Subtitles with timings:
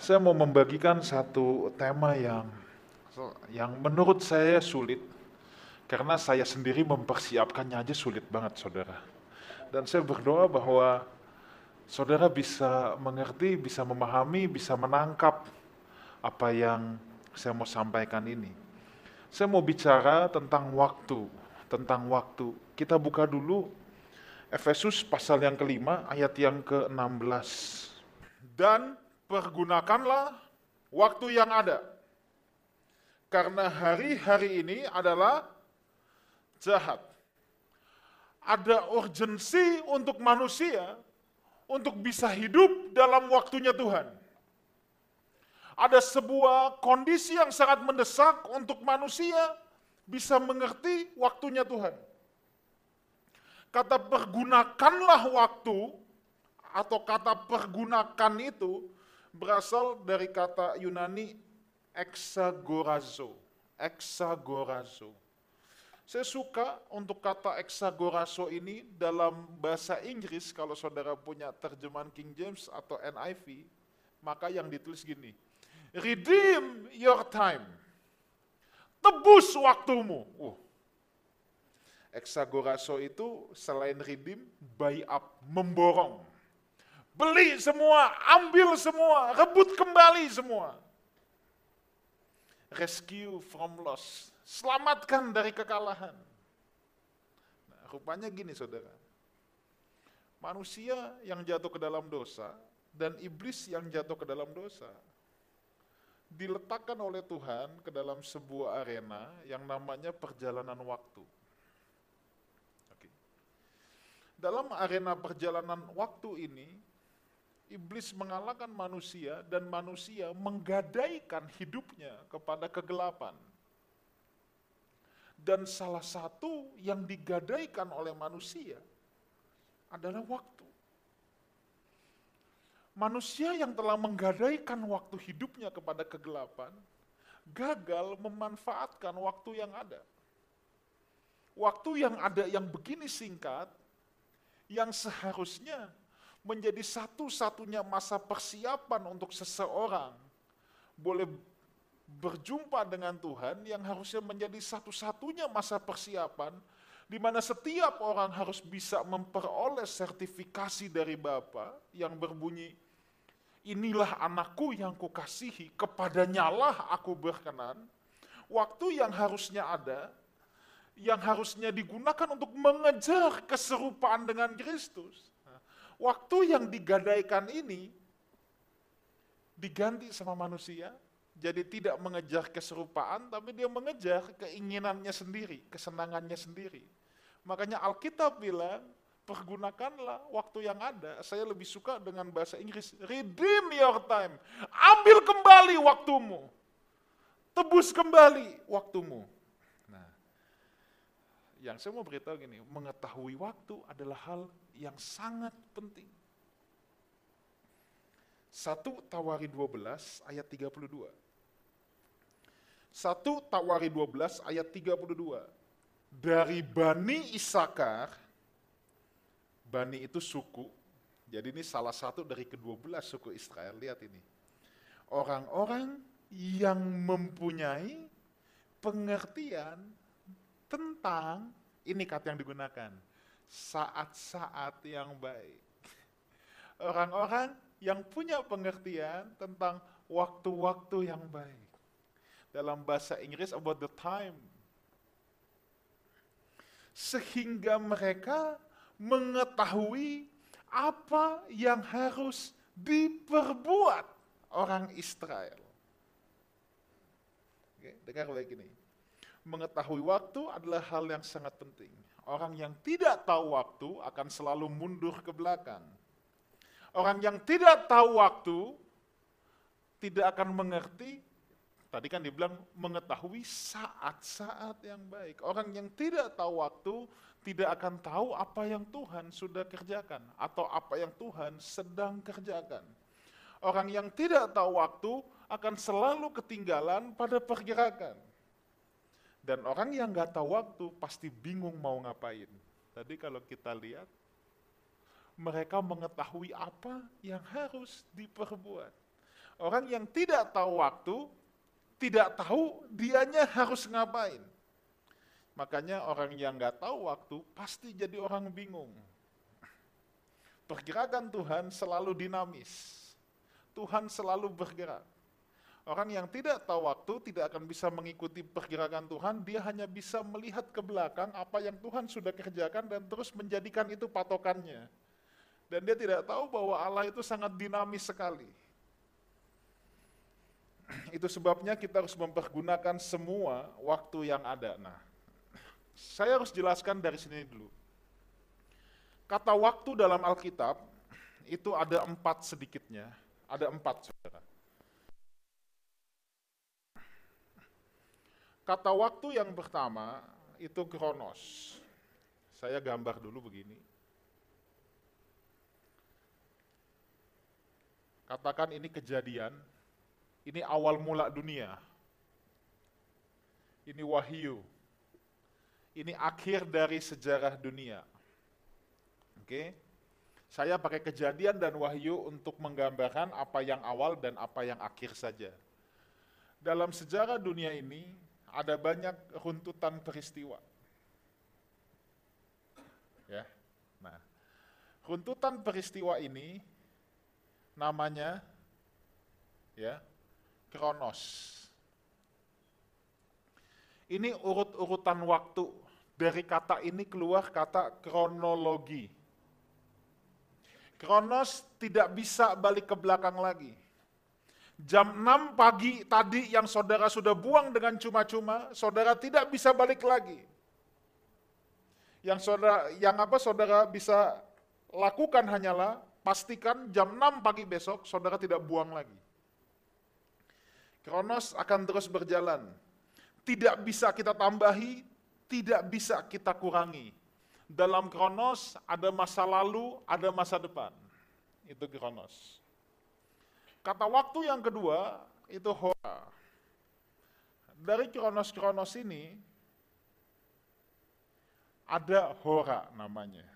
[0.00, 2.48] Saya mau membagikan satu tema yang
[3.52, 4.96] yang menurut saya sulit
[5.84, 8.96] karena saya sendiri mempersiapkannya aja sulit banget, saudara.
[9.68, 11.04] Dan saya berdoa bahwa
[11.84, 15.44] saudara bisa mengerti, bisa memahami, bisa menangkap
[16.24, 16.96] apa yang
[17.36, 18.48] saya mau sampaikan ini.
[19.28, 21.28] Saya mau bicara tentang waktu,
[21.68, 22.56] tentang waktu.
[22.72, 23.68] Kita buka dulu
[24.48, 27.50] Efesus pasal yang kelima ayat yang ke-16.
[28.56, 28.96] Dan
[29.30, 30.34] pergunakanlah
[30.90, 31.78] waktu yang ada.
[33.30, 35.46] Karena hari-hari ini adalah
[36.58, 36.98] jahat.
[38.42, 40.98] Ada urgensi untuk manusia
[41.70, 44.10] untuk bisa hidup dalam waktunya Tuhan.
[45.78, 49.38] Ada sebuah kondisi yang sangat mendesak untuk manusia
[50.02, 51.94] bisa mengerti waktunya Tuhan.
[53.70, 55.94] Kata pergunakanlah waktu
[56.74, 58.90] atau kata pergunakan itu
[59.30, 61.34] berasal dari kata Yunani
[61.94, 63.34] exagorazo.
[63.80, 65.16] Exagorazo.
[66.10, 72.66] Saya suka untuk kata exagorazo ini dalam bahasa Inggris kalau saudara punya terjemahan King James
[72.66, 73.62] atau NIV,
[74.18, 75.30] maka yang ditulis gini,
[75.94, 77.62] redeem your time.
[78.98, 80.26] Tebus waktumu.
[80.36, 80.58] Uh.
[82.98, 84.42] Itu selain redeem,
[84.74, 86.26] buy up, memborong.
[87.20, 90.72] Beli semua, ambil semua, rebut kembali semua.
[92.72, 94.32] Rescue from loss.
[94.48, 96.16] Selamatkan dari kekalahan.
[97.68, 98.88] Nah, rupanya gini saudara.
[100.40, 102.56] Manusia yang jatuh ke dalam dosa
[102.96, 104.88] dan iblis yang jatuh ke dalam dosa
[106.32, 111.20] diletakkan oleh Tuhan ke dalam sebuah arena yang namanya perjalanan waktu.
[114.40, 116.80] Dalam arena perjalanan waktu ini,
[117.70, 123.32] iblis mengalahkan manusia dan manusia menggadaikan hidupnya kepada kegelapan.
[125.40, 128.76] Dan salah satu yang digadaikan oleh manusia
[129.88, 130.66] adalah waktu.
[132.92, 136.68] Manusia yang telah menggadaikan waktu hidupnya kepada kegelapan,
[137.56, 140.02] gagal memanfaatkan waktu yang ada.
[141.56, 143.72] Waktu yang ada yang begini singkat,
[144.68, 145.88] yang seharusnya
[146.40, 150.12] menjadi satu-satunya masa persiapan untuk seseorang
[150.96, 151.28] boleh
[152.20, 156.52] berjumpa dengan Tuhan yang harusnya menjadi satu-satunya masa persiapan
[157.10, 162.72] di mana setiap orang harus bisa memperoleh sertifikasi dari Bapa yang berbunyi
[163.66, 167.76] inilah anakku yang kukasihi kepadanyalah aku berkenan
[168.48, 170.10] waktu yang harusnya ada
[171.00, 175.29] yang harusnya digunakan untuk mengejar keserupaan dengan Kristus.
[176.00, 177.92] Waktu yang digadaikan ini
[179.52, 180.88] diganti sama manusia,
[181.36, 186.80] jadi tidak mengejar keserupaan, tapi dia mengejar keinginannya sendiri, kesenangannya sendiri.
[187.44, 188.80] Makanya Alkitab bilang,
[189.28, 191.20] pergunakanlah waktu yang ada.
[191.20, 194.40] Saya lebih suka dengan bahasa Inggris, redeem your time.
[194.72, 196.48] Ambil kembali waktumu.
[197.52, 199.28] Tebus kembali waktumu
[201.60, 206.08] yang saya mau beritahu gini, mengetahui waktu adalah hal yang sangat penting.
[208.50, 211.06] Satu Tawari 12 ayat 32.
[212.90, 215.46] Satu Tawari 12 ayat 32.
[216.10, 218.10] Dari Bani Isakar,
[219.70, 220.66] Bani itu suku,
[221.30, 224.18] jadi ini salah satu dari kedua belas suku Israel, lihat ini.
[225.14, 226.02] Orang-orang
[226.34, 228.10] yang mempunyai
[228.82, 229.78] pengertian
[230.70, 231.50] tentang
[231.82, 232.94] ini kata yang digunakan
[233.50, 235.58] saat-saat yang baik.
[236.78, 241.68] Orang-orang yang punya pengertian tentang waktu-waktu yang baik.
[242.54, 244.38] Dalam bahasa Inggris about the time.
[246.94, 248.54] Sehingga mereka
[248.96, 250.30] mengetahui
[250.70, 254.06] apa yang harus diperbuat
[254.54, 255.58] orang Israel.
[257.80, 258.79] Oke, dengar baik ini
[259.44, 261.90] mengetahui waktu adalah hal yang sangat penting.
[262.28, 265.82] Orang yang tidak tahu waktu akan selalu mundur ke belakang.
[266.94, 268.58] Orang yang tidak tahu waktu
[270.02, 271.22] tidak akan mengerti,
[271.92, 275.42] tadi kan dibilang mengetahui saat-saat yang baik.
[275.44, 276.94] Orang yang tidak tahu waktu
[277.40, 282.84] tidak akan tahu apa yang Tuhan sudah kerjakan atau apa yang Tuhan sedang kerjakan.
[283.60, 285.12] Orang yang tidak tahu waktu
[285.52, 288.16] akan selalu ketinggalan pada pergerakan.
[289.50, 292.46] Dan orang yang nggak tahu waktu pasti bingung mau ngapain.
[292.94, 294.06] Tadi kalau kita lihat,
[295.34, 298.94] mereka mengetahui apa yang harus diperbuat.
[299.58, 301.26] Orang yang tidak tahu waktu,
[301.98, 304.38] tidak tahu dianya harus ngapain.
[305.58, 308.94] Makanya orang yang nggak tahu waktu pasti jadi orang bingung.
[310.70, 313.02] Pergerakan Tuhan selalu dinamis.
[313.74, 315.02] Tuhan selalu bergerak.
[315.90, 320.62] Orang yang tidak tahu waktu tidak akan bisa mengikuti pergerakan Tuhan, dia hanya bisa melihat
[320.70, 324.86] ke belakang apa yang Tuhan sudah kerjakan dan terus menjadikan itu patokannya.
[325.66, 328.46] Dan dia tidak tahu bahwa Allah itu sangat dinamis sekali.
[331.16, 334.74] Itu sebabnya kita harus mempergunakan semua waktu yang ada.
[334.78, 334.98] Nah,
[335.94, 337.70] saya harus jelaskan dari sini dulu.
[339.30, 340.74] Kata waktu dalam Alkitab
[341.46, 343.06] itu ada empat sedikitnya,
[343.46, 344.49] ada empat saudara.
[348.70, 350.22] Kata waktu yang pertama
[350.62, 351.74] itu kronos.
[352.54, 353.74] Saya gambar dulu begini.
[358.30, 359.50] Katakan ini kejadian,
[360.46, 361.74] ini awal mula dunia.
[363.90, 364.62] Ini wahyu,
[365.98, 368.06] ini akhir dari sejarah dunia.
[369.42, 369.74] Oke.
[370.46, 375.50] Saya pakai kejadian dan wahyu untuk menggambarkan apa yang awal dan apa yang akhir saja.
[376.62, 380.58] Dalam sejarah dunia ini ada banyak runtutan peristiwa.
[383.30, 383.46] Ya.
[384.02, 384.18] Nah,
[385.06, 386.58] runtutan peristiwa ini
[387.78, 388.42] namanya
[389.78, 390.02] ya
[390.70, 391.50] Kronos.
[394.10, 395.70] Ini urut-urutan waktu.
[396.18, 399.08] Dari kata ini keluar kata kronologi.
[401.00, 403.72] Kronos tidak bisa balik ke belakang lagi.
[404.80, 410.40] Jam 6 pagi tadi yang saudara sudah buang dengan cuma-cuma, saudara tidak bisa balik lagi.
[412.24, 414.40] Yang saudara yang apa saudara bisa
[414.92, 419.18] lakukan hanyalah pastikan jam 6 pagi besok saudara tidak buang lagi.
[421.04, 422.68] Kronos akan terus berjalan
[423.44, 425.02] tidak bisa kita tambahi,
[425.50, 427.10] tidak bisa kita kurangi.
[427.70, 430.94] Dalam kronos ada masa lalu, ada masa depan.
[431.66, 432.59] Itu kronos.
[433.80, 436.16] Kata waktu yang kedua itu hora.
[437.80, 439.32] Dari kronos-kronos ini
[441.88, 443.48] ada hora namanya.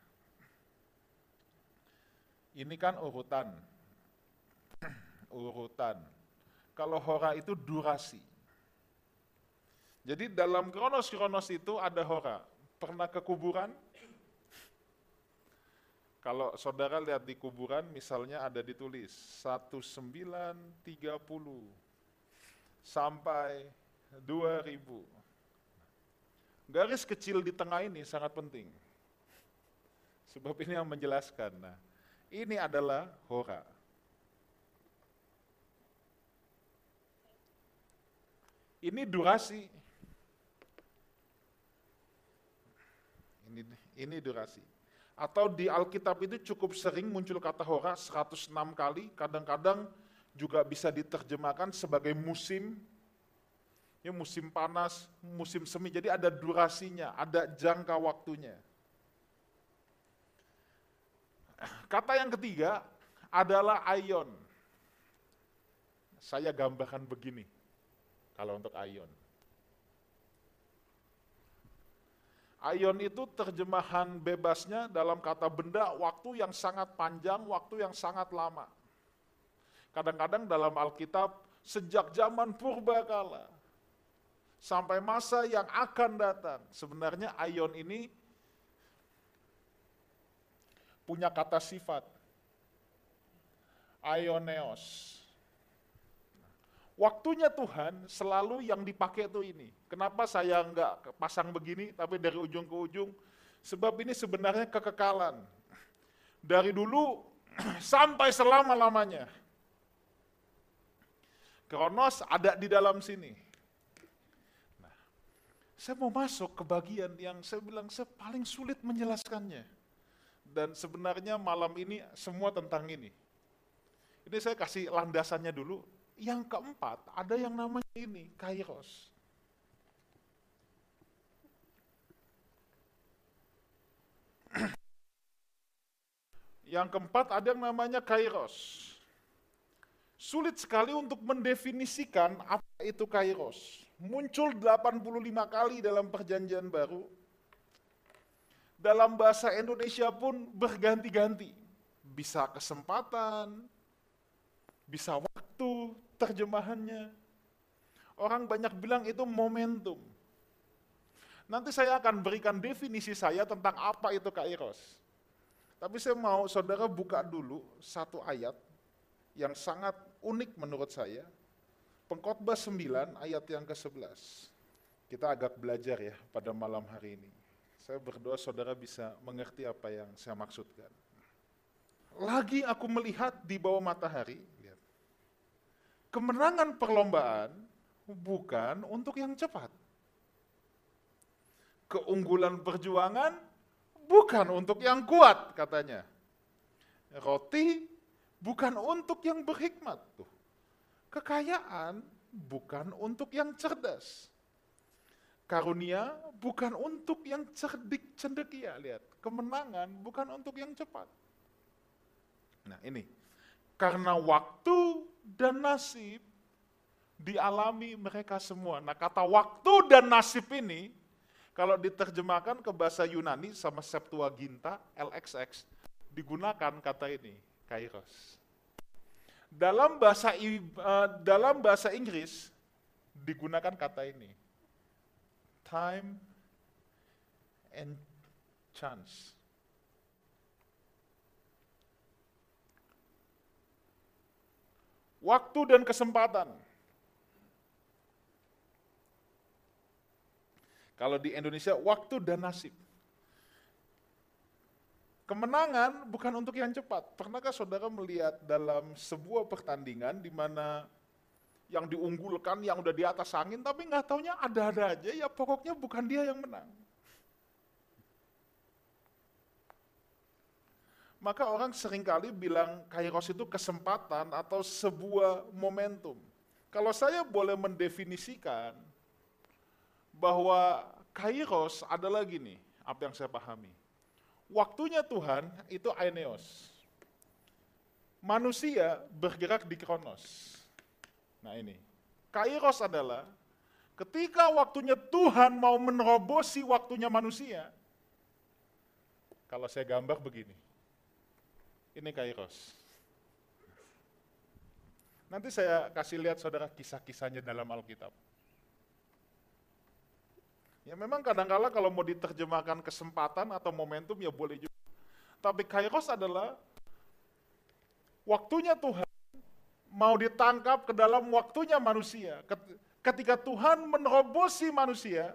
[2.57, 3.53] Ini kan urutan.
[5.29, 6.01] urutan.
[6.73, 8.19] Kalau hora itu durasi.
[10.05, 12.41] Jadi dalam kronos-kronos itu ada hora.
[12.81, 13.73] Pernah ke kuburan?
[16.25, 19.13] Kalau saudara lihat di kuburan misalnya ada ditulis
[19.45, 20.81] 1930
[22.81, 23.69] sampai
[24.25, 25.05] 2000.
[26.65, 28.65] Garis kecil di tengah ini sangat penting.
[30.33, 31.61] Sebab ini yang menjelaskan.
[31.61, 31.77] Nah,
[32.33, 33.61] ini adalah hora.
[38.81, 39.69] Ini durasi
[43.55, 43.63] Ini,
[44.03, 44.74] ini durasi.
[45.15, 49.87] Atau di Alkitab itu cukup sering muncul kata hora 106 kali, kadang-kadang
[50.35, 52.75] juga bisa diterjemahkan sebagai musim,
[54.03, 58.59] ya musim panas, musim semi, jadi ada durasinya, ada jangka waktunya.
[61.87, 62.83] Kata yang ketiga
[63.31, 64.27] adalah ion.
[66.19, 67.47] Saya gambarkan begini,
[68.35, 69.24] kalau untuk ion.
[72.65, 78.65] Aion itu terjemahan bebasnya dalam kata benda waktu yang sangat panjang, waktu yang sangat lama.
[79.93, 83.45] Kadang-kadang dalam Alkitab sejak zaman purba kala
[84.57, 86.61] sampai masa yang akan datang.
[86.73, 88.09] Sebenarnya aion ini
[91.05, 92.05] punya kata sifat.
[94.05, 95.24] Aioneos
[96.95, 99.69] Waktunya Tuhan selalu yang dipakai itu ini.
[99.91, 103.11] Kenapa saya nggak pasang begini tapi dari ujung ke ujung?
[103.67, 105.43] Sebab ini sebenarnya kekekalan.
[106.39, 107.27] Dari dulu
[107.83, 109.27] sampai selama-lamanya.
[111.67, 113.35] Kronos ada di dalam sini.
[114.79, 114.95] Nah,
[115.75, 119.67] saya mau masuk ke bagian yang saya bilang saya paling sulit menjelaskannya.
[120.47, 123.11] Dan sebenarnya malam ini semua tentang ini.
[124.25, 125.83] Ini saya kasih landasannya dulu,
[126.15, 129.11] yang keempat, ada yang namanya ini, kairos.
[136.75, 138.87] yang keempat ada yang namanya kairos.
[140.15, 143.83] Sulit sekali untuk mendefinisikan apa itu kairos.
[143.99, 145.03] Muncul 85
[145.51, 147.03] kali dalam perjanjian baru.
[148.79, 151.51] Dalam bahasa Indonesia pun berganti-ganti.
[152.15, 153.67] Bisa kesempatan,
[154.87, 155.34] bisa waktu,
[156.25, 157.13] terjemahannya.
[158.17, 160.01] Orang banyak bilang itu momentum.
[161.45, 164.97] Nanti saya akan berikan definisi saya tentang apa itu kairos.
[165.77, 168.57] Tapi saya mau saudara buka dulu satu ayat
[169.37, 169.93] yang sangat
[170.25, 171.27] unik menurut saya.
[172.09, 174.17] Pengkhotbah 9 ayat yang ke-11.
[175.09, 177.33] Kita agak belajar ya pada malam hari ini.
[177.77, 180.89] Saya berdoa saudara bisa mengerti apa yang saya maksudkan.
[182.17, 184.41] Lagi aku melihat di bawah matahari.
[186.15, 187.51] Kemenangan perlombaan
[188.07, 189.67] bukan untuk yang cepat.
[191.91, 193.35] Keunggulan perjuangan
[194.07, 196.07] bukan untuk yang kuat katanya.
[197.19, 197.83] Roti
[198.39, 200.31] bukan untuk yang berhikmat tuh.
[201.11, 201.99] Kekayaan
[202.31, 204.31] bukan untuk yang cerdas.
[205.51, 209.03] Karunia bukan untuk yang cerdik cendekia, lihat.
[209.19, 211.11] Kemenangan bukan untuk yang cepat.
[212.71, 213.03] Nah ini,
[213.75, 216.21] karena waktu dan nasib
[217.17, 218.85] dialami mereka semua.
[218.85, 220.93] Nah kata waktu dan nasib ini,
[221.57, 225.65] kalau diterjemahkan ke bahasa Yunani sama Septuaginta, LXX,
[226.13, 227.33] digunakan kata ini,
[227.65, 228.37] kairos.
[229.49, 232.51] Dalam bahasa uh, dalam bahasa Inggris
[233.15, 234.29] digunakan kata ini.
[235.65, 236.19] Time
[237.73, 237.97] and
[238.75, 239.33] chance.
[245.25, 246.53] Waktu dan kesempatan.
[251.01, 252.77] Kalau di Indonesia, waktu dan nasib.
[255.25, 257.17] Kemenangan bukan untuk yang cepat.
[257.17, 260.85] Pernahkah saudara melihat dalam sebuah pertandingan di mana
[261.73, 266.05] yang diunggulkan, yang udah di atas angin, tapi nggak taunya ada-ada aja, ya pokoknya bukan
[266.05, 266.69] dia yang menang.
[271.25, 276.21] Maka orang sering kali bilang kairos itu kesempatan atau sebuah momentum.
[276.69, 278.77] Kalau saya boleh mendefinisikan
[280.13, 280.85] bahwa
[281.17, 283.73] kairos adalah gini, apa yang saya pahami
[284.53, 286.69] Waktunya Tuhan itu aineos.
[288.21, 290.57] Manusia bergerak di kronos.
[291.45, 291.77] Nah ini,
[292.33, 293.29] kairos adalah
[293.97, 297.69] ketika waktunya Tuhan mau menerobosi waktunya manusia.
[299.49, 300.57] Kalau saya gambar begini,
[301.95, 302.75] ini kairos.
[305.31, 308.15] Nanti saya kasih lihat saudara kisah-kisahnya dalam Alkitab.
[310.85, 314.79] Ya memang kadang-kala kalau mau diterjemahkan kesempatan atau momentum ya boleh juga.
[315.41, 316.61] Tapi kairos adalah
[318.29, 319.09] waktunya Tuhan
[319.89, 322.45] mau ditangkap ke dalam waktunya manusia.
[323.01, 325.33] Ketika Tuhan menerobosi manusia,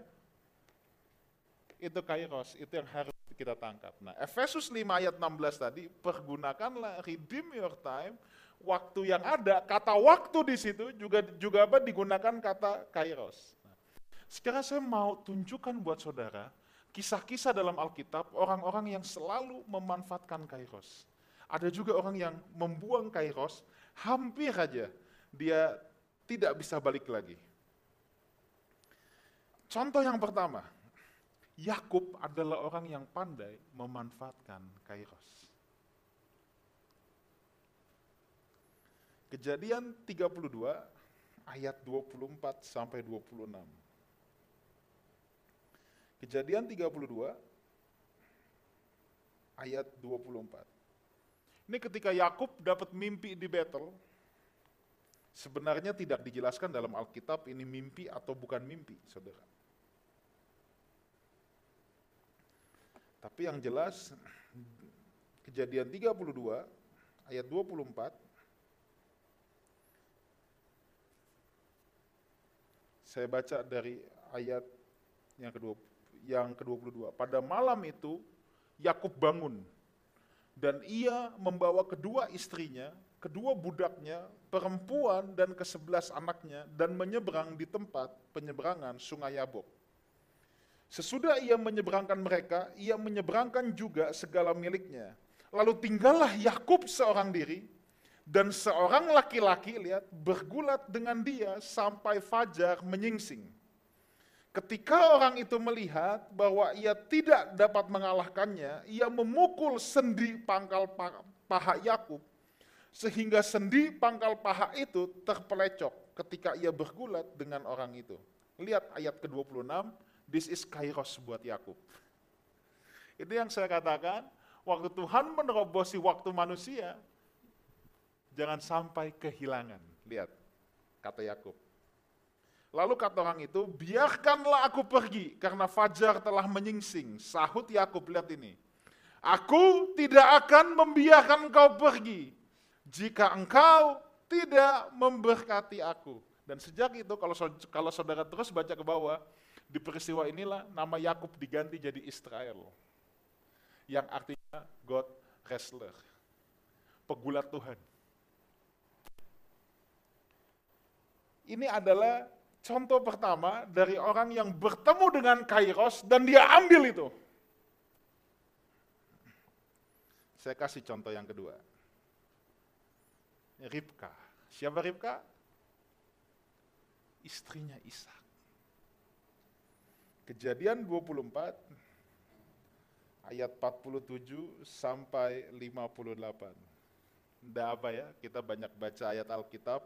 [1.81, 3.95] itu kairos, itu yang harus kita tangkap.
[4.03, 8.19] Nah, Efesus 5 ayat 16 tadi, pergunakanlah redeem your time,
[8.59, 13.55] waktu yang ada, kata waktu di situ juga juga apa digunakan kata kairos.
[14.27, 16.51] Sekarang saya mau tunjukkan buat saudara
[16.91, 21.07] kisah-kisah dalam Alkitab orang-orang yang selalu memanfaatkan kairos.
[21.47, 23.63] Ada juga orang yang membuang kairos,
[24.03, 24.91] hampir aja
[25.33, 25.79] dia
[26.27, 27.39] tidak bisa balik lagi.
[29.69, 30.65] Contoh yang pertama,
[31.59, 35.27] Yakub adalah orang yang pandai memanfaatkan kairos.
[39.27, 40.31] Kejadian 32
[41.43, 43.51] ayat 24 sampai 26.
[46.23, 47.35] Kejadian 32
[49.59, 50.63] ayat 24.
[51.69, 53.91] Ini ketika Yakub dapat mimpi di Betel,
[55.35, 59.58] sebenarnya tidak dijelaskan dalam Alkitab ini mimpi atau bukan mimpi, saudara.
[63.19, 64.15] Tapi yang jelas,
[65.43, 66.63] kejadian 32
[67.27, 68.15] ayat 24,
[73.03, 73.99] saya baca dari
[74.31, 74.63] ayat
[75.35, 75.75] yang kedua
[76.23, 77.11] yang ke-22.
[77.15, 78.23] Pada malam itu
[78.79, 79.59] Yakub bangun
[80.55, 82.91] dan ia membawa kedua istrinya,
[83.23, 89.78] kedua budaknya, perempuan dan kesebelas anaknya dan menyeberang di tempat penyeberangan sungai Yabok.
[90.89, 95.13] Sesudah ia menyeberangkan mereka, ia menyeberangkan juga segala miliknya.
[95.53, 97.65] Lalu tinggallah Yakub seorang diri
[98.25, 103.45] dan seorang laki-laki lihat bergulat dengan dia sampai fajar menyingsing.
[104.49, 110.89] Ketika orang itu melihat bahwa ia tidak dapat mengalahkannya, ia memukul sendi pangkal
[111.45, 112.17] paha Yakub
[112.89, 118.17] sehingga sendi pangkal paha itu terpelecok ketika ia bergulat dengan orang itu.
[118.59, 119.69] Lihat ayat ke-26,
[120.29, 121.75] this is kairos buat Yakub.
[123.19, 124.23] Itu yang saya katakan,
[124.63, 126.95] waktu Tuhan menerobosi waktu manusia,
[128.37, 129.81] jangan sampai kehilangan.
[130.07, 130.31] Lihat,
[131.03, 131.57] kata Yakub.
[132.69, 137.17] Lalu kata orang itu, biarkanlah aku pergi karena fajar telah menyingsing.
[137.17, 138.53] Sahut Yakub, lihat ini.
[139.19, 142.31] Aku tidak akan membiarkan engkau pergi
[142.87, 143.99] jika engkau
[144.31, 146.23] tidak memberkati aku.
[146.47, 147.35] Dan sejak itu kalau
[147.67, 149.19] kalau saudara terus baca ke bawah,
[149.69, 152.57] di peristiwa inilah nama Yakub diganti jadi Israel.
[153.85, 155.05] Yang artinya God
[155.45, 155.93] wrestler.
[157.05, 157.77] Pegulat Tuhan.
[161.49, 162.29] Ini adalah
[162.61, 167.07] contoh pertama dari orang yang bertemu dengan Kairos dan dia ambil itu.
[170.37, 171.57] Saya kasih contoh yang kedua.
[173.69, 174.13] Ribka.
[174.53, 175.19] Siapa Ribka?
[177.25, 178.18] Istrinya Ishak.
[180.29, 181.57] Kejadian 24
[183.33, 186.53] ayat 47 sampai 58.
[187.39, 189.81] Tidak apa ya, kita banyak baca ayat Alkitab,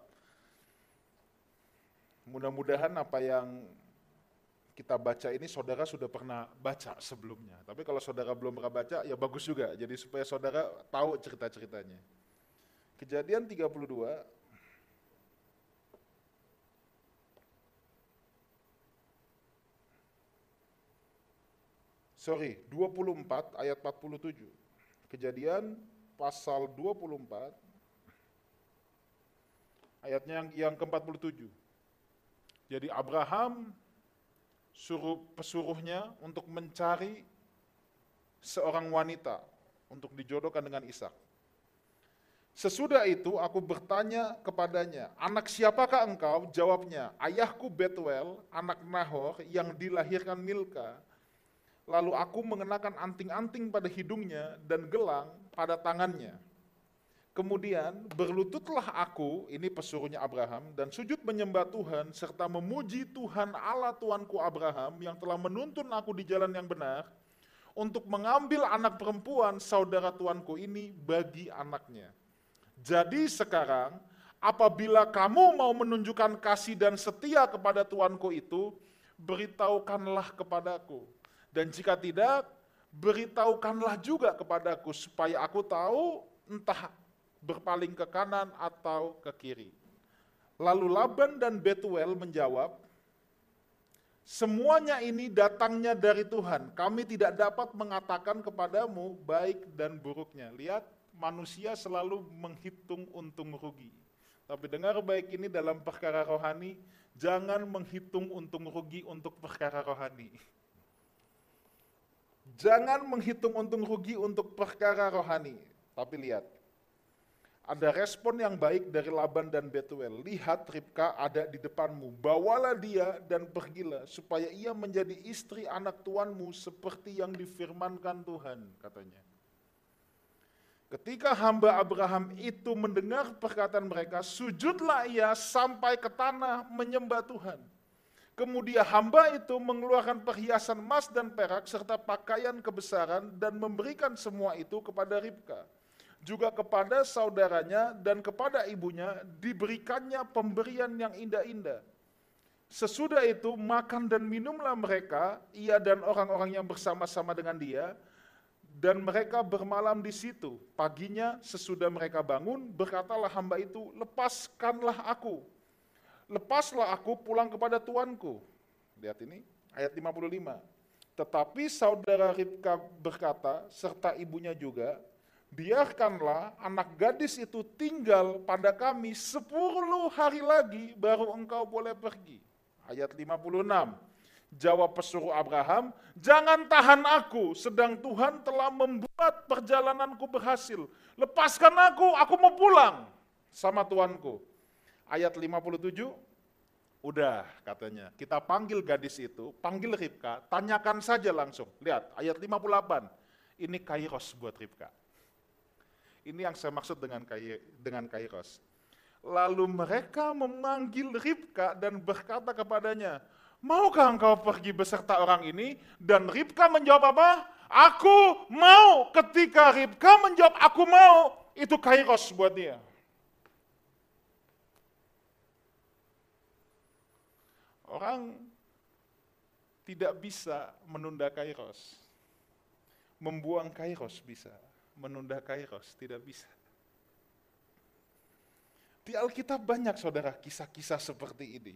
[2.23, 3.67] Mudah-mudahan apa yang
[4.73, 7.59] kita baca ini saudara sudah pernah baca sebelumnya.
[7.67, 9.75] Tapi kalau saudara belum pernah baca, ya bagus juga.
[9.75, 11.99] Jadi supaya saudara tahu cerita-ceritanya.
[12.95, 13.67] Kejadian 32,
[22.23, 24.47] sorry, 24 ayat 47.
[25.11, 25.75] Kejadian
[26.15, 27.51] pasal 24,
[30.07, 31.51] ayatnya yang, yang ke-47.
[32.71, 33.75] Jadi Abraham
[34.71, 37.27] suruh pesuruhnya untuk mencari
[38.39, 39.43] seorang wanita
[39.91, 41.11] untuk dijodohkan dengan Ishak.
[42.55, 46.47] Sesudah itu aku bertanya kepadanya, anak siapakah engkau?
[46.53, 51.01] Jawabnya, ayahku Betuel, anak Nahor yang dilahirkan Milka.
[51.83, 56.39] Lalu aku mengenakan anting-anting pada hidungnya dan gelang pada tangannya.
[57.33, 64.37] Kemudian berlututlah aku, ini pesuruhnya Abraham, dan sujud menyembah Tuhan, serta memuji Tuhan Allah Tuanku
[64.37, 67.09] Abraham yang telah menuntun aku di jalan yang benar,
[67.73, 72.13] untuk mengambil anak perempuan saudara tuanku ini bagi anaknya.
[72.77, 73.97] Jadi sekarang,
[74.37, 78.77] apabila kamu mau menunjukkan kasih dan setia kepada tuanku itu,
[79.17, 81.01] beritahukanlah kepadaku.
[81.53, 82.49] Dan jika tidak,
[82.89, 86.89] beritahukanlah juga kepadaku, supaya aku tahu entah
[87.39, 89.71] berpaling ke kanan atau ke kiri.
[90.57, 92.83] Lalu Laban dan Betuel menjawab,
[94.23, 96.71] Semuanya ini datangnya dari Tuhan.
[96.71, 100.47] Kami tidak dapat mengatakan kepadamu baik dan buruknya.
[100.55, 103.91] Lihat, manusia selalu menghitung untung rugi.
[104.47, 106.79] Tapi dengar baik ini dalam perkara rohani,
[107.19, 110.31] jangan menghitung untung rugi untuk perkara rohani.
[112.57, 115.57] Jangan menghitung untung rugi untuk perkara rohani.
[115.93, 116.45] Tapi lihat,
[117.63, 120.19] ada respon yang baik dari Laban dan Betuel.
[120.19, 126.51] Lihat Ribka ada di depanmu, bawalah dia dan pergilah supaya ia menjadi istri anak tuanmu
[126.51, 129.21] seperti yang difirmankan Tuhan, katanya.
[130.91, 137.57] Ketika hamba Abraham itu mendengar perkataan mereka, sujudlah ia sampai ke tanah menyembah Tuhan.
[138.33, 144.81] Kemudian hamba itu mengeluarkan perhiasan emas dan perak serta pakaian kebesaran dan memberikan semua itu
[144.81, 145.61] kepada Ribka
[146.23, 151.83] juga kepada saudaranya dan kepada ibunya diberikannya pemberian yang indah-indah.
[152.71, 157.93] Sesudah itu makan dan minumlah mereka, ia dan orang-orang yang bersama-sama dengan dia,
[158.81, 160.57] dan mereka bermalam di situ.
[160.73, 165.45] Paginya sesudah mereka bangun, berkatalah hamba itu, lepaskanlah aku.
[166.31, 168.39] Lepaslah aku pulang kepada tuanku.
[168.99, 169.43] Lihat ini,
[169.75, 170.59] ayat 55.
[171.13, 174.97] Tetapi saudara Ribka berkata, serta ibunya juga,
[175.53, 182.41] biarkanlah anak gadis itu tinggal pada kami sepuluh hari lagi baru engkau boleh pergi.
[182.89, 183.29] Ayat 56.
[184.53, 190.85] Jawab pesuruh Abraham, jangan tahan aku, sedang Tuhan telah membuat perjalananku berhasil.
[191.17, 193.09] Lepaskan aku, aku mau pulang
[193.49, 194.52] sama Tuanku.
[195.07, 196.09] Ayat 57,
[197.03, 201.67] udah katanya, kita panggil gadis itu, panggil Ribka, tanyakan saja langsung.
[201.83, 203.07] Lihat, ayat 58,
[203.61, 204.89] ini kairos buat Ribka
[206.23, 207.23] ini yang saya maksud dengan
[207.79, 208.63] dengan kairos.
[209.23, 213.23] Lalu mereka memanggil Ribka dan berkata kepadanya,
[213.63, 215.79] Maukah engkau pergi beserta orang ini?
[215.95, 217.47] Dan Ribka menjawab apa?
[217.71, 219.07] Aku mau.
[219.15, 222.75] Ketika Ribka menjawab aku mau, itu kairos buat dia.
[227.93, 228.33] Orang
[229.85, 231.93] tidak bisa menunda kairos.
[233.21, 234.51] Membuang kairos bisa
[234.97, 236.49] menunda kairos, tidak bisa.
[239.03, 241.75] Di Alkitab banyak saudara kisah-kisah seperti ini.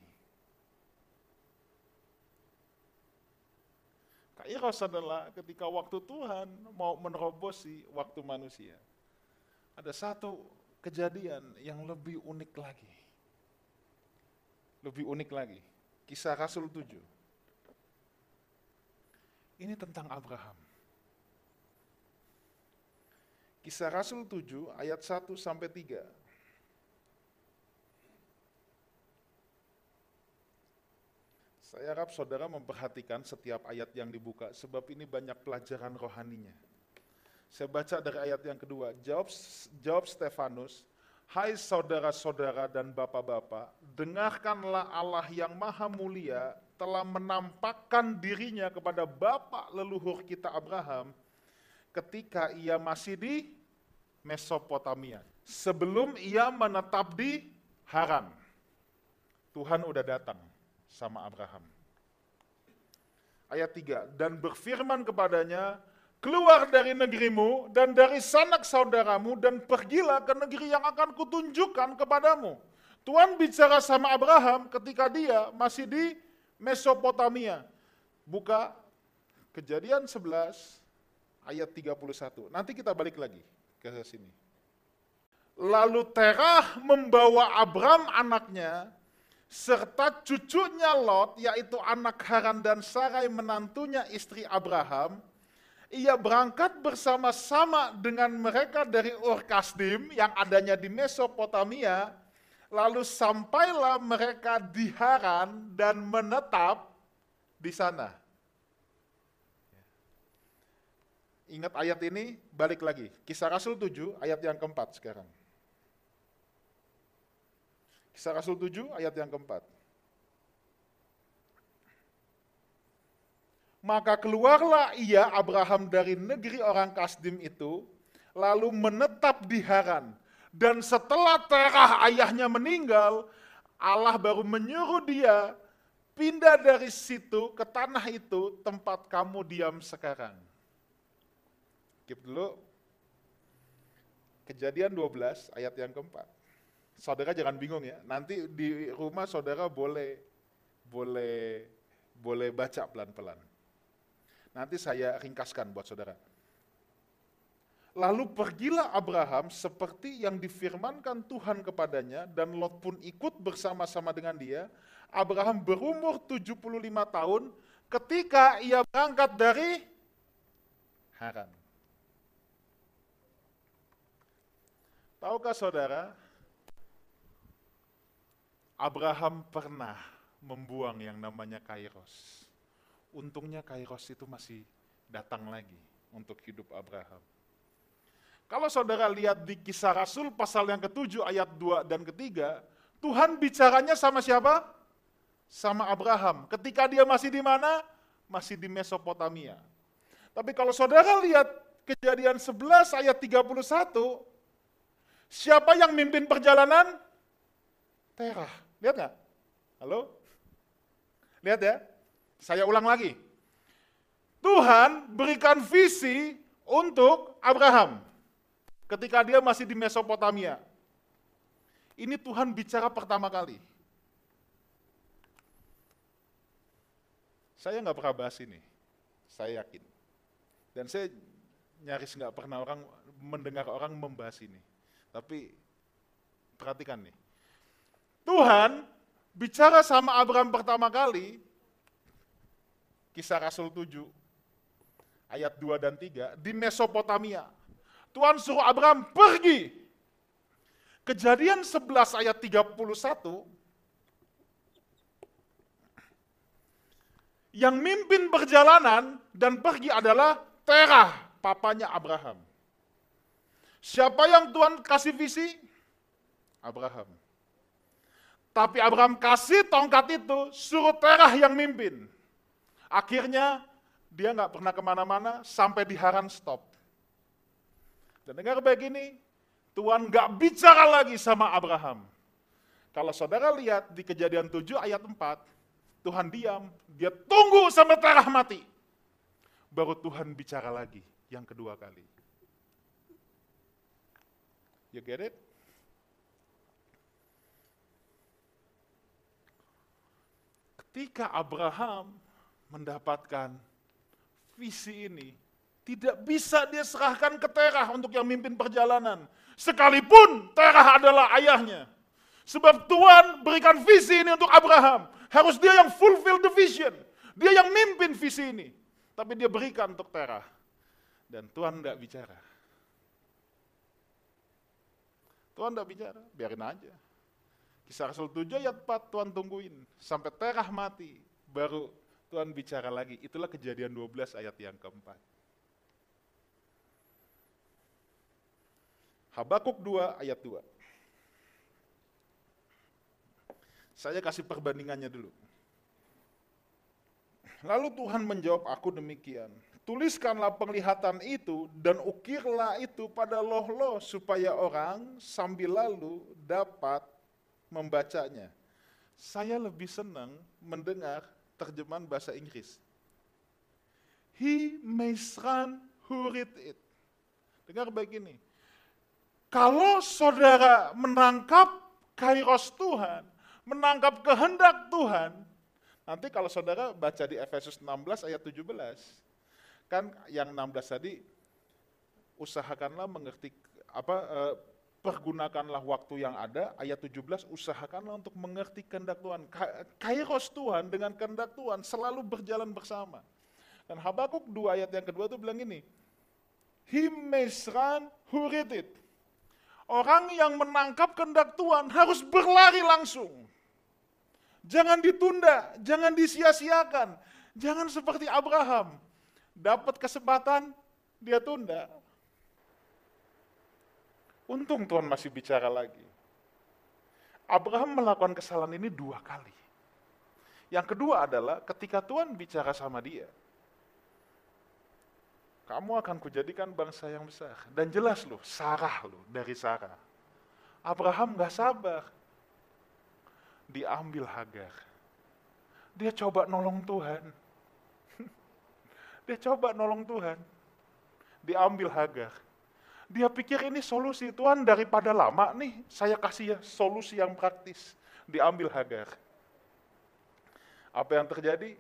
[4.41, 8.80] Kairos adalah ketika waktu Tuhan mau menerobosi waktu manusia.
[9.75, 10.39] Ada satu
[10.82, 12.93] kejadian yang lebih unik lagi.
[14.82, 15.60] Lebih unik lagi.
[16.07, 16.87] Kisah Rasul 7.
[19.59, 20.55] Ini tentang Abraham.
[23.59, 25.99] Kisah Rasul 7 ayat 1 sampai 3.
[31.67, 36.55] Saya harap saudara memperhatikan setiap ayat yang dibuka, sebab ini banyak pelajaran rohaninya.
[37.51, 39.27] Saya baca dari ayat yang kedua, jawab,
[39.83, 40.87] jawab Stefanus,
[41.27, 50.23] Hai saudara-saudara dan bapak-bapak, dengarkanlah Allah yang maha mulia telah menampakkan dirinya kepada bapak leluhur
[50.23, 51.11] kita Abraham
[51.91, 53.35] ketika ia masih di
[54.23, 55.19] Mesopotamia.
[55.43, 57.51] Sebelum ia menetap di
[57.91, 58.31] Haran.
[59.51, 60.39] Tuhan udah datang
[60.87, 61.63] sama Abraham.
[63.51, 65.79] Ayat 3, dan berfirman kepadanya,
[66.17, 72.58] keluar dari negerimu dan dari sanak saudaramu dan pergilah ke negeri yang akan kutunjukkan kepadamu.
[73.08, 76.19] Tuhan bicara sama Abraham ketika dia masih di
[76.60, 77.63] Mesopotamia.
[78.27, 78.75] Buka
[79.56, 80.84] kejadian 11
[81.47, 82.51] ayat 31.
[82.51, 83.39] Nanti kita balik lagi
[83.80, 84.27] ke sini.
[85.58, 88.93] Lalu Terah membawa Abram anaknya
[89.47, 95.23] serta cucunya Lot, yaitu anak Haran dan Sarai menantunya istri Abraham,
[95.88, 102.12] ia berangkat bersama-sama dengan mereka dari Ur Kasdim yang adanya di Mesopotamia,
[102.67, 106.91] lalu sampailah mereka di Haran dan menetap
[107.56, 108.12] di sana.
[111.47, 113.08] Ingat ayat ini, balik lagi.
[113.23, 115.28] Kisah Rasul 7, ayat yang keempat sekarang.
[118.12, 119.76] Kisah Rasul 7 ayat yang keempat.
[123.88, 127.88] Maka keluarlah ia Abraham dari negeri orang Kasdim itu,
[128.36, 130.12] lalu menetap di Haran.
[130.52, 133.32] Dan setelah Terah ayahnya meninggal,
[133.80, 135.56] Allah baru menyuruh dia
[136.19, 140.36] pindah dari situ ke tanah itu tempat kamu diam sekarang.
[142.04, 142.60] Keep dulu.
[144.43, 146.28] Kejadian 12 ayat yang keempat
[146.97, 148.02] saudara jangan bingung ya.
[148.04, 150.17] Nanti di rumah saudara boleh
[150.89, 151.69] boleh
[152.17, 153.38] boleh baca pelan-pelan.
[154.57, 156.17] Nanti saya ringkaskan buat saudara.
[157.93, 164.65] Lalu pergilah Abraham seperti yang difirmankan Tuhan kepadanya dan Lot pun ikut bersama-sama dengan dia.
[165.13, 166.57] Abraham berumur 75
[167.13, 167.53] tahun
[167.85, 169.71] ketika ia berangkat dari
[171.21, 171.49] Haran.
[175.17, 176.13] Tahukah saudara,
[178.77, 179.97] Abraham pernah
[180.41, 182.46] membuang yang namanya kairos.
[183.17, 184.62] Untungnya kairos itu masih
[185.10, 185.82] datang lagi
[186.13, 187.17] untuk hidup Abraham.
[188.45, 192.62] Kalau saudara lihat di kisah Rasul pasal yang ketujuh ayat 2 dan ketiga,
[193.01, 194.69] Tuhan bicaranya sama siapa?
[195.49, 196.45] Sama Abraham.
[196.45, 197.82] Ketika dia masih di mana?
[198.30, 199.58] Masih di Mesopotamia.
[200.30, 201.49] Tapi kalau saudara lihat
[201.89, 203.49] kejadian 11 ayat 31,
[205.25, 207.01] siapa yang mimpin perjalanan?
[208.13, 208.53] Terah.
[208.77, 209.13] Lihat nggak?
[209.82, 210.13] Halo?
[211.41, 211.96] Lihat ya.
[212.38, 213.17] Saya ulang lagi.
[214.41, 218.00] Tuhan berikan visi untuk Abraham
[218.88, 220.62] ketika dia masih di Mesopotamia.
[221.97, 223.58] Ini Tuhan bicara pertama kali.
[227.58, 228.62] Saya nggak pernah bahas ini,
[229.28, 229.84] saya yakin.
[230.78, 231.10] Dan saya
[231.82, 232.86] nyaris nggak pernah orang
[233.17, 234.62] mendengar orang membahas ini.
[235.10, 235.50] Tapi
[236.54, 237.15] perhatikan nih,
[238.21, 238.86] Tuhan
[239.34, 241.41] bicara sama Abraham pertama kali,
[243.17, 244.06] kisah Rasul 7,
[245.34, 247.49] ayat 2 dan 3, di Mesopotamia.
[248.13, 249.73] Tuhan suruh Abraham pergi.
[251.01, 252.77] Kejadian 11 ayat 31,
[257.58, 261.10] yang mimpin perjalanan dan pergi adalah Terah,
[261.41, 262.38] papanya Abraham.
[263.82, 265.58] Siapa yang Tuhan kasih visi?
[266.62, 267.10] Abraham.
[268.53, 272.06] Tapi Abraham kasih tongkat itu, suruh Terah yang mimpin.
[272.88, 273.63] Akhirnya
[274.08, 276.63] dia nggak pernah ke mana-mana sampai di Haran stop.
[278.23, 279.15] Dan dengar begini,
[279.78, 282.04] Tuhan nggak bicara lagi sama Abraham.
[282.91, 285.13] Kalau saudara lihat di kejadian 7 ayat 4,
[286.02, 286.65] Tuhan diam,
[286.97, 288.63] dia tunggu sampai terah mati.
[289.69, 292.02] Baru Tuhan bicara lagi yang kedua kali.
[294.95, 295.36] You get it?
[300.82, 302.17] Ketika Abraham
[302.71, 303.56] mendapatkan
[304.58, 305.32] visi ini,
[305.88, 309.23] tidak bisa dia serahkan ke Terah untuk yang mimpin perjalanan.
[309.56, 311.88] Sekalipun Terah adalah ayahnya.
[312.47, 315.08] Sebab Tuhan berikan visi ini untuk Abraham.
[315.32, 316.91] Harus dia yang fulfill the vision.
[317.36, 318.67] Dia yang mimpin visi ini.
[319.15, 320.43] Tapi dia berikan untuk Terah.
[321.27, 322.39] Dan Tuhan tidak bicara.
[325.58, 326.93] Tuhan tidak bicara, biarin aja.
[327.88, 329.73] Kisah Rasul 7 ayat 4 Tuhan tungguin.
[329.99, 331.91] Sampai Terah mati, baru
[332.27, 333.15] Tuhan bicara lagi.
[333.23, 335.19] Itulah kejadian 12 ayat yang keempat.
[339.37, 340.59] Habakuk 2 ayat 2.
[343.97, 345.29] Saya kasih perbandingannya dulu.
[347.65, 349.49] Lalu Tuhan menjawab aku demikian.
[349.87, 357.01] Tuliskanlah penglihatan itu dan ukirlah itu pada loh-loh supaya orang sambil lalu dapat
[357.71, 358.51] membacanya.
[359.15, 361.23] Saya lebih senang mendengar
[361.57, 362.77] terjemahan bahasa Inggris.
[364.37, 366.77] He may run who read it.
[367.65, 368.37] Dengar baik ini.
[369.49, 371.67] Kalau saudara menangkap
[372.13, 373.25] kairos Tuhan,
[373.65, 375.31] menangkap kehendak Tuhan,
[376.05, 378.61] nanti kalau saudara baca di Efesus 16 ayat 17,
[379.89, 381.19] kan yang 16 tadi,
[382.37, 383.49] usahakanlah mengerti
[383.91, 384.53] apa eh,
[385.01, 389.47] pergunakanlah waktu yang ada, ayat 17, usahakanlah untuk mengerti kehendak Tuhan.
[390.01, 393.23] Kairos Tuhan dengan kehendak Tuhan selalu berjalan bersama.
[393.88, 395.79] Dan Habakuk 2 ayat yang kedua itu bilang ini,
[396.88, 398.89] He may run who read it.
[399.88, 403.47] Orang yang menangkap kehendak Tuhan harus berlari langsung.
[404.67, 407.15] Jangan ditunda, jangan disia-siakan.
[407.55, 408.99] Jangan seperti Abraham.
[409.55, 410.75] Dapat kesempatan,
[411.23, 411.88] dia tunda.
[414.47, 416.07] Untung Tuhan masih bicara lagi.
[417.47, 419.55] Abraham melakukan kesalahan ini dua kali.
[420.67, 423.27] Yang kedua adalah ketika Tuhan bicara sama dia,
[425.67, 427.55] kamu akan kujadikan bangsa yang besar.
[427.71, 429.99] Dan jelas loh, Sarah loh, dari Sarah.
[430.79, 432.03] Abraham gak sabar.
[433.67, 434.71] Diambil Hagar.
[435.91, 437.23] Dia coba nolong Tuhan.
[439.27, 440.39] Dia coba nolong Tuhan.
[441.43, 442.31] Diambil Hagar.
[443.07, 444.35] Dia pikir ini solusi.
[444.35, 447.95] Tuhan daripada lama nih, saya kasih ya solusi yang praktis.
[448.27, 449.07] Diambil Hagar.
[450.91, 451.79] Apa yang terjadi?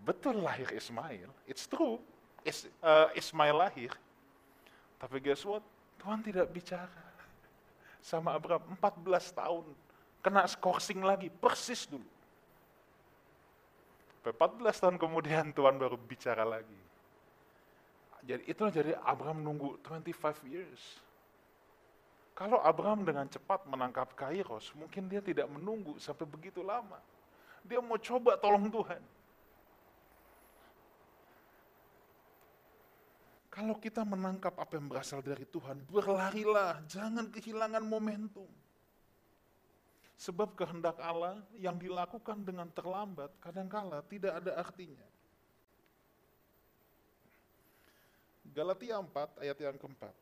[0.00, 1.28] Betul lahir Ismail.
[1.44, 2.00] It's true
[2.80, 3.92] uh, Ismail lahir.
[5.00, 5.64] Tapi guess what?
[6.00, 7.04] Tuhan tidak bicara.
[8.00, 9.66] Sama Abraham 14 tahun.
[10.20, 12.04] Kena skorsing lagi, persis dulu.
[14.20, 14.36] 14
[14.76, 16.76] tahun kemudian Tuhan baru bicara lagi.
[18.24, 20.82] Jadi itulah jadi Abraham nunggu 25 years.
[22.36, 26.96] Kalau Abraham dengan cepat menangkap Kairos, mungkin dia tidak menunggu sampai begitu lama.
[27.60, 29.02] Dia mau coba tolong Tuhan.
[33.50, 38.48] Kalau kita menangkap apa yang berasal dari Tuhan, berlarilah, jangan kehilangan momentum.
[40.16, 45.04] Sebab kehendak Allah yang dilakukan dengan terlambat, kadangkala tidak ada artinya.
[48.50, 50.14] Galatia 4 ayat yang keempat.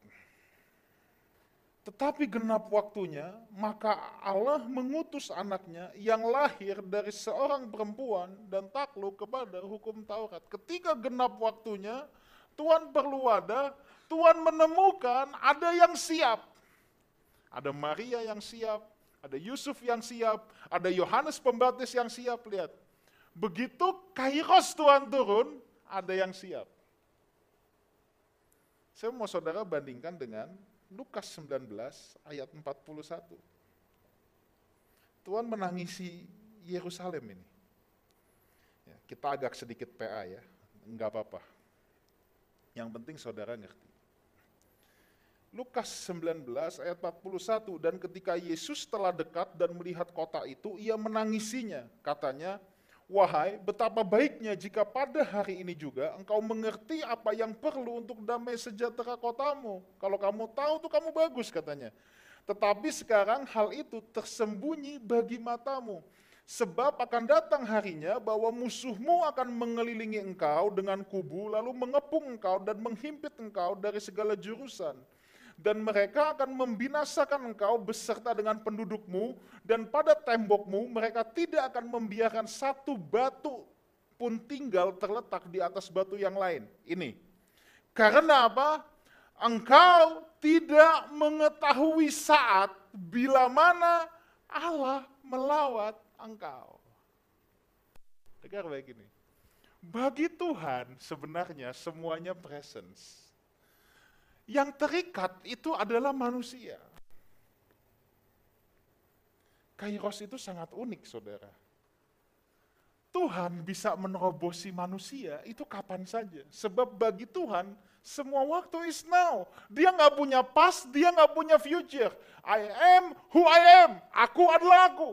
[1.88, 9.64] Tetapi genap waktunya, maka Allah mengutus anaknya yang lahir dari seorang perempuan dan takluk kepada
[9.64, 10.44] hukum Taurat.
[10.52, 12.04] Ketika genap waktunya,
[12.60, 13.72] Tuhan perlu ada,
[14.04, 16.44] Tuhan menemukan ada yang siap.
[17.48, 18.84] Ada Maria yang siap,
[19.24, 22.68] ada Yusuf yang siap, ada Yohanes Pembaptis yang siap, lihat.
[23.32, 25.56] Begitu kairos Tuhan turun,
[25.88, 26.68] ada yang siap.
[28.98, 30.50] Saya mau saudara bandingkan dengan
[30.90, 31.70] Lukas 19
[32.26, 33.30] ayat 41.
[35.22, 36.26] Tuhan menangisi
[36.66, 37.46] Yerusalem ini.
[38.90, 40.42] Ya, kita agak sedikit PA ya,
[40.82, 41.38] enggak apa-apa.
[42.74, 43.86] Yang penting saudara ngerti.
[45.54, 46.50] Lukas 19
[46.82, 51.86] ayat 41, dan ketika Yesus telah dekat dan melihat kota itu, ia menangisinya.
[52.02, 52.58] Katanya,
[53.08, 58.52] Wahai, betapa baiknya jika pada hari ini juga engkau mengerti apa yang perlu untuk damai
[58.60, 59.80] sejahtera kotamu.
[59.96, 61.88] Kalau kamu tahu tuh kamu bagus katanya.
[62.44, 66.04] Tetapi sekarang hal itu tersembunyi bagi matamu.
[66.44, 72.76] Sebab akan datang harinya bahwa musuhmu akan mengelilingi engkau dengan kubu, lalu mengepung engkau dan
[72.76, 74.96] menghimpit engkau dari segala jurusan.
[75.58, 79.34] Dan mereka akan membinasakan engkau beserta dengan pendudukmu,
[79.66, 83.66] dan pada tembokmu mereka tidak akan membiarkan satu batu
[84.14, 86.62] pun tinggal terletak di atas batu yang lain.
[86.86, 87.18] Ini.
[87.90, 88.86] Karena apa?
[89.38, 94.06] Engkau tidak mengetahui saat bila mana
[94.46, 96.78] Allah melawat engkau.
[98.42, 99.06] Dengar baik ini.
[99.78, 103.27] Bagi Tuhan sebenarnya semuanya presence.
[104.48, 106.80] Yang terikat itu adalah manusia.
[109.76, 111.52] Kairos itu sangat unik, saudara.
[113.12, 116.44] Tuhan bisa menerobosi manusia itu kapan saja.
[116.48, 119.44] Sebab bagi Tuhan, semua waktu is now.
[119.68, 122.12] Dia nggak punya past, dia nggak punya future.
[122.40, 123.90] I am who I am.
[124.16, 125.12] Aku adalah aku.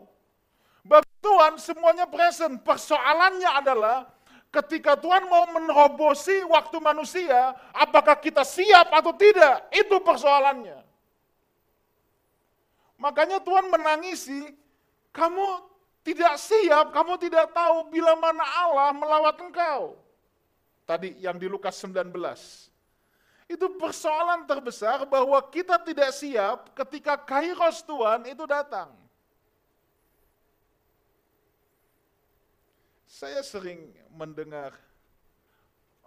[0.85, 2.61] Bagi Tuhan semuanya present.
[2.63, 4.14] Persoalannya adalah
[4.61, 9.67] ketika Tuhan mau menerobosi waktu manusia, apakah kita siap atau tidak?
[9.75, 10.79] Itu persoalannya.
[12.95, 14.55] Makanya Tuhan menangisi,
[15.11, 15.45] kamu
[16.05, 19.99] tidak siap, kamu tidak tahu bila mana Allah melawat engkau.
[20.87, 22.13] Tadi yang di Lukas 19.
[23.45, 28.89] Itu persoalan terbesar bahwa kita tidak siap ketika kairos Tuhan itu datang.
[33.15, 34.75] Saya sering mendengar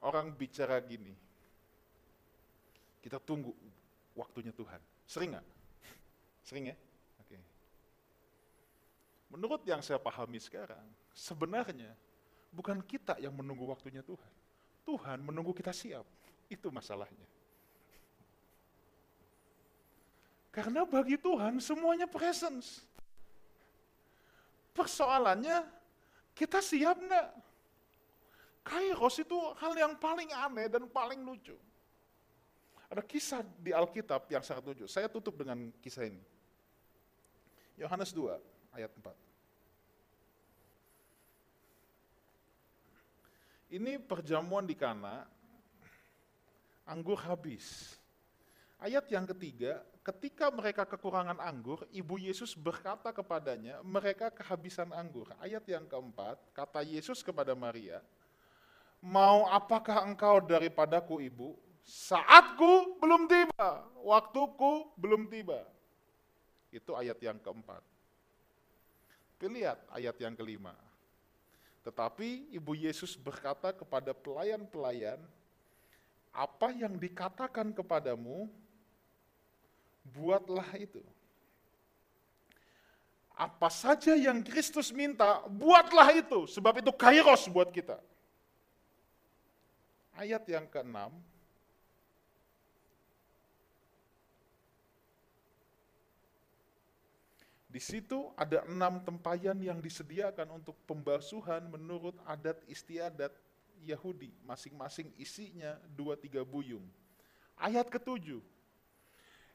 [0.04, 1.16] orang bicara gini.
[3.00, 3.56] Kita tunggu
[4.12, 4.76] waktunya Tuhan.
[5.08, 5.46] Sering nggak?
[6.44, 6.76] Sering ya?
[7.24, 7.40] Oke.
[9.32, 10.84] Menurut yang saya pahami sekarang,
[11.16, 11.96] sebenarnya
[12.52, 14.32] bukan kita yang menunggu waktunya Tuhan.
[14.84, 16.04] Tuhan menunggu kita siap.
[16.52, 17.24] Itu masalahnya.
[20.52, 22.84] Karena bagi Tuhan semuanya presence.
[24.76, 25.77] Persoalannya
[26.38, 27.34] kita siap enggak?
[28.62, 31.58] Kairos itu hal yang paling aneh dan paling lucu.
[32.86, 34.86] Ada kisah di Alkitab yang sangat lucu.
[34.86, 36.22] Saya tutup dengan kisah ini.
[37.74, 39.12] Yohanes 2 ayat 4.
[43.68, 45.28] Ini perjamuan di Kana,
[46.88, 47.98] anggur habis.
[48.78, 55.26] Ayat yang ketiga, ketika mereka kekurangan anggur, ibu Yesus berkata kepadanya, mereka kehabisan anggur.
[55.42, 57.98] Ayat yang keempat, kata Yesus kepada Maria,
[59.02, 61.58] mau apakah engkau daripadaku ibu?
[61.82, 65.66] Saatku belum tiba, waktuku belum tiba.
[66.70, 67.82] Itu ayat yang keempat.
[69.42, 70.76] Lihat ayat yang kelima.
[71.82, 75.18] Tetapi ibu Yesus berkata kepada pelayan-pelayan,
[76.28, 78.46] apa yang dikatakan kepadamu,
[80.14, 81.02] buatlah itu.
[83.38, 86.50] Apa saja yang Kristus minta, buatlah itu.
[86.50, 88.02] Sebab itu kairos buat kita.
[90.18, 91.14] Ayat yang keenam,
[97.68, 103.30] Di situ ada enam tempayan yang disediakan untuk pembasuhan menurut adat istiadat
[103.84, 104.32] Yahudi.
[104.42, 106.82] Masing-masing isinya dua tiga buyung.
[107.60, 108.40] Ayat ketujuh.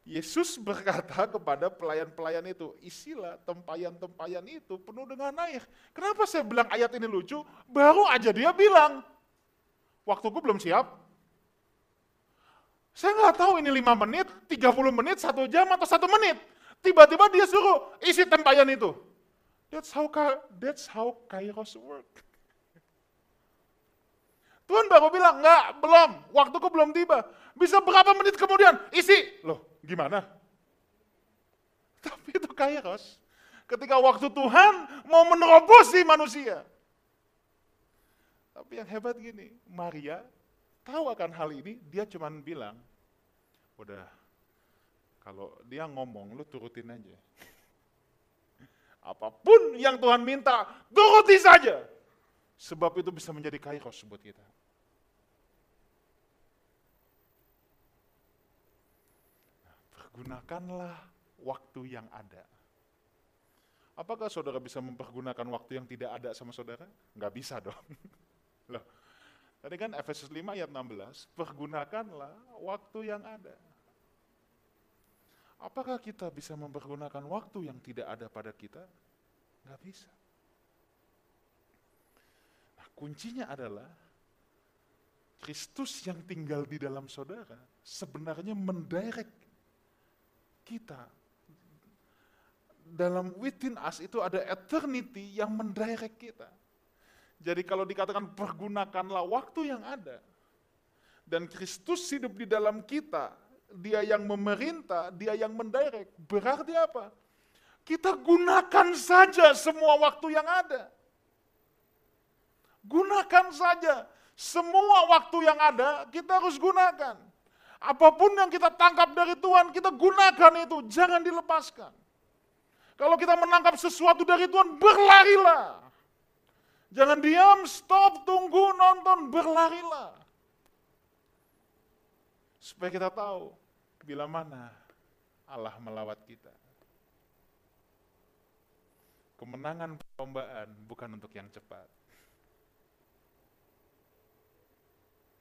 [0.04, 5.64] Yesus berkata kepada pelayan-pelayan itu, isilah tempayan-tempayan itu penuh dengan air.
[5.96, 7.40] Kenapa saya bilang ayat ini lucu?
[7.72, 9.00] Baru aja dia bilang,
[10.04, 11.00] waktuku belum siap.
[12.92, 16.36] Saya nggak tahu ini 5 menit, 30 menit, satu jam atau satu menit.
[16.84, 18.92] Tiba-tiba dia suruh isi tempayan itu.
[19.72, 20.12] That's how
[20.60, 22.28] that's how kairos work.
[24.74, 27.22] Tuhan baru bilang, enggak, belum, waktuku belum tiba.
[27.54, 29.38] Bisa berapa menit kemudian, isi.
[29.46, 30.26] Loh, gimana?
[32.02, 33.22] Tapi itu kairos.
[33.70, 34.74] Ketika waktu Tuhan
[35.06, 36.66] mau menerobosi manusia.
[38.58, 40.26] Tapi yang hebat gini, Maria
[40.82, 42.74] tahu akan hal ini, dia cuma bilang,
[43.78, 44.10] udah
[45.22, 47.14] kalau dia ngomong, lu turutin aja.
[49.14, 51.86] Apa pun yang Tuhan minta, turuti saja.
[52.58, 54.53] Sebab itu bisa menjadi kairos buat kita.
[60.14, 60.94] Pergunakanlah
[61.42, 62.46] waktu yang ada.
[63.98, 66.86] Apakah saudara bisa mempergunakan waktu yang tidak ada sama saudara?
[67.18, 67.82] Enggak bisa dong.
[68.74, 68.86] Loh,
[69.58, 73.58] tadi kan Efesus 5 ayat 16, pergunakanlah waktu yang ada.
[75.58, 78.86] Apakah kita bisa mempergunakan waktu yang tidak ada pada kita?
[79.66, 80.12] Nggak bisa.
[82.78, 83.90] Nah, kuncinya adalah
[85.42, 89.43] Kristus yang tinggal di dalam saudara sebenarnya mendirect
[90.66, 91.00] kita.
[92.84, 96.50] Dalam within us itu ada eternity yang mendirect kita.
[97.44, 100.24] Jadi kalau dikatakan pergunakanlah waktu yang ada,
[101.28, 103.36] dan Kristus hidup di dalam kita,
[103.74, 106.14] dia yang memerintah, dia yang mendirect.
[106.30, 107.10] Berarti apa?
[107.84, 110.88] Kita gunakan saja semua waktu yang ada.
[112.84, 117.16] Gunakan saja semua waktu yang ada, kita harus gunakan.
[117.84, 121.92] Apa pun yang kita tangkap dari Tuhan, kita gunakan itu, jangan dilepaskan.
[122.96, 125.84] Kalau kita menangkap sesuatu dari Tuhan, berlarilah.
[126.96, 130.16] Jangan diam, stop, tunggu, nonton, berlarilah.
[132.64, 133.52] Supaya kita tahu
[134.08, 134.72] bila mana
[135.44, 136.54] Allah melawat kita.
[139.36, 141.84] Kemenangan perlombaan bukan untuk yang cepat.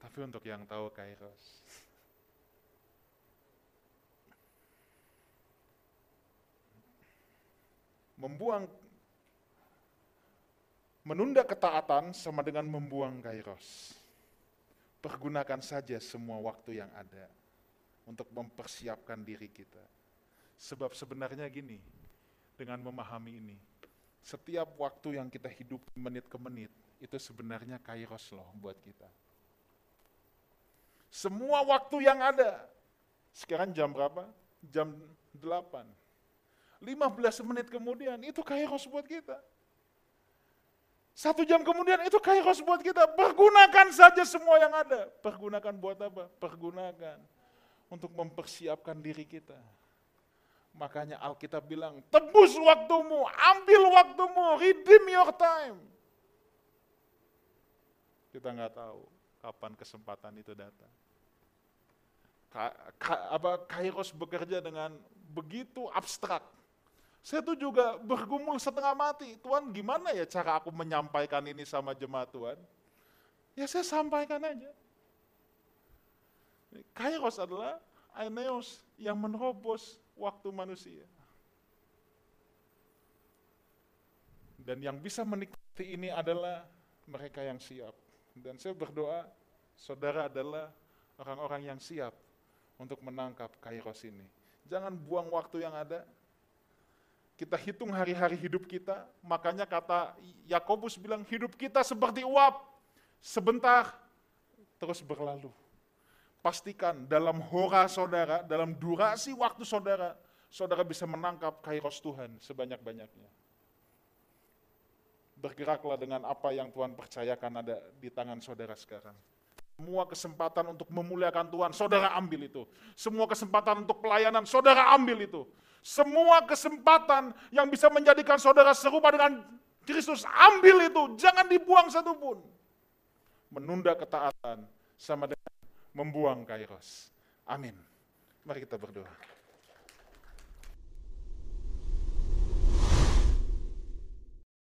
[0.02, 1.62] Tapi untuk yang tahu kairos.
[8.22, 8.70] Membuang
[11.02, 13.98] menunda ketaatan sama dengan membuang kairos.
[15.02, 17.26] Pergunakan saja semua waktu yang ada
[18.06, 19.82] untuk mempersiapkan diri kita.
[20.54, 21.82] Sebab sebenarnya gini,
[22.54, 23.58] dengan memahami ini,
[24.22, 26.70] setiap waktu yang kita hidup menit ke menit,
[27.02, 29.10] itu sebenarnya kairos loh buat kita.
[31.10, 32.62] Semua waktu yang ada,
[33.34, 34.30] sekarang jam berapa?
[34.70, 34.94] Jam
[35.34, 36.01] 8.
[36.82, 39.38] 15 menit kemudian, itu kairos buat kita.
[41.12, 43.04] Satu jam kemudian itu kairos buat kita.
[43.14, 45.06] Pergunakan saja semua yang ada.
[45.20, 46.24] Pergunakan buat apa?
[46.40, 47.20] Pergunakan
[47.92, 49.56] untuk mempersiapkan diri kita.
[50.72, 55.76] Makanya Alkitab bilang, tebus waktumu, ambil waktumu, redeem your time.
[58.32, 59.04] Kita nggak tahu
[59.44, 60.88] kapan kesempatan itu datang.
[62.48, 64.96] Ka, ka, apa Kairos bekerja dengan
[65.28, 66.40] begitu abstrak
[67.22, 69.38] saya tuh juga bergumul setengah mati.
[69.38, 72.58] Tuhan gimana ya cara aku menyampaikan ini sama jemaat Tuhan?
[73.54, 74.74] Ya saya sampaikan aja.
[76.90, 77.78] Kairos adalah
[78.18, 81.06] Aeneos yang menerobos waktu manusia.
[84.58, 86.66] Dan yang bisa menikmati ini adalah
[87.06, 87.94] mereka yang siap.
[88.34, 89.30] Dan saya berdoa,
[89.78, 90.74] saudara adalah
[91.22, 92.14] orang-orang yang siap
[92.82, 94.26] untuk menangkap Kairos ini.
[94.66, 96.06] Jangan buang waktu yang ada,
[97.36, 100.14] kita hitung hari-hari hidup kita, makanya kata
[100.46, 102.60] Yakobus bilang hidup kita seperti uap,
[103.18, 103.90] sebentar
[104.76, 105.48] terus berlalu.
[106.42, 110.18] Pastikan dalam hora saudara, dalam durasi waktu saudara,
[110.50, 113.30] saudara bisa menangkap kairos Tuhan sebanyak-banyaknya.
[115.38, 119.14] Bergeraklah dengan apa yang Tuhan percayakan ada di tangan saudara sekarang.
[119.78, 122.62] Semua kesempatan untuk memuliakan Tuhan, saudara ambil itu.
[122.94, 125.42] Semua kesempatan untuk pelayanan, saudara ambil itu.
[125.82, 129.42] Semua kesempatan yang bisa menjadikan saudara serupa dengan
[129.82, 132.38] Kristus, ambil itu, jangan dibuang satupun.
[133.50, 134.62] Menunda ketaatan
[134.94, 135.52] sama dengan
[135.90, 137.10] membuang kairos.
[137.42, 137.74] Amin.
[138.46, 139.10] Mari kita berdoa.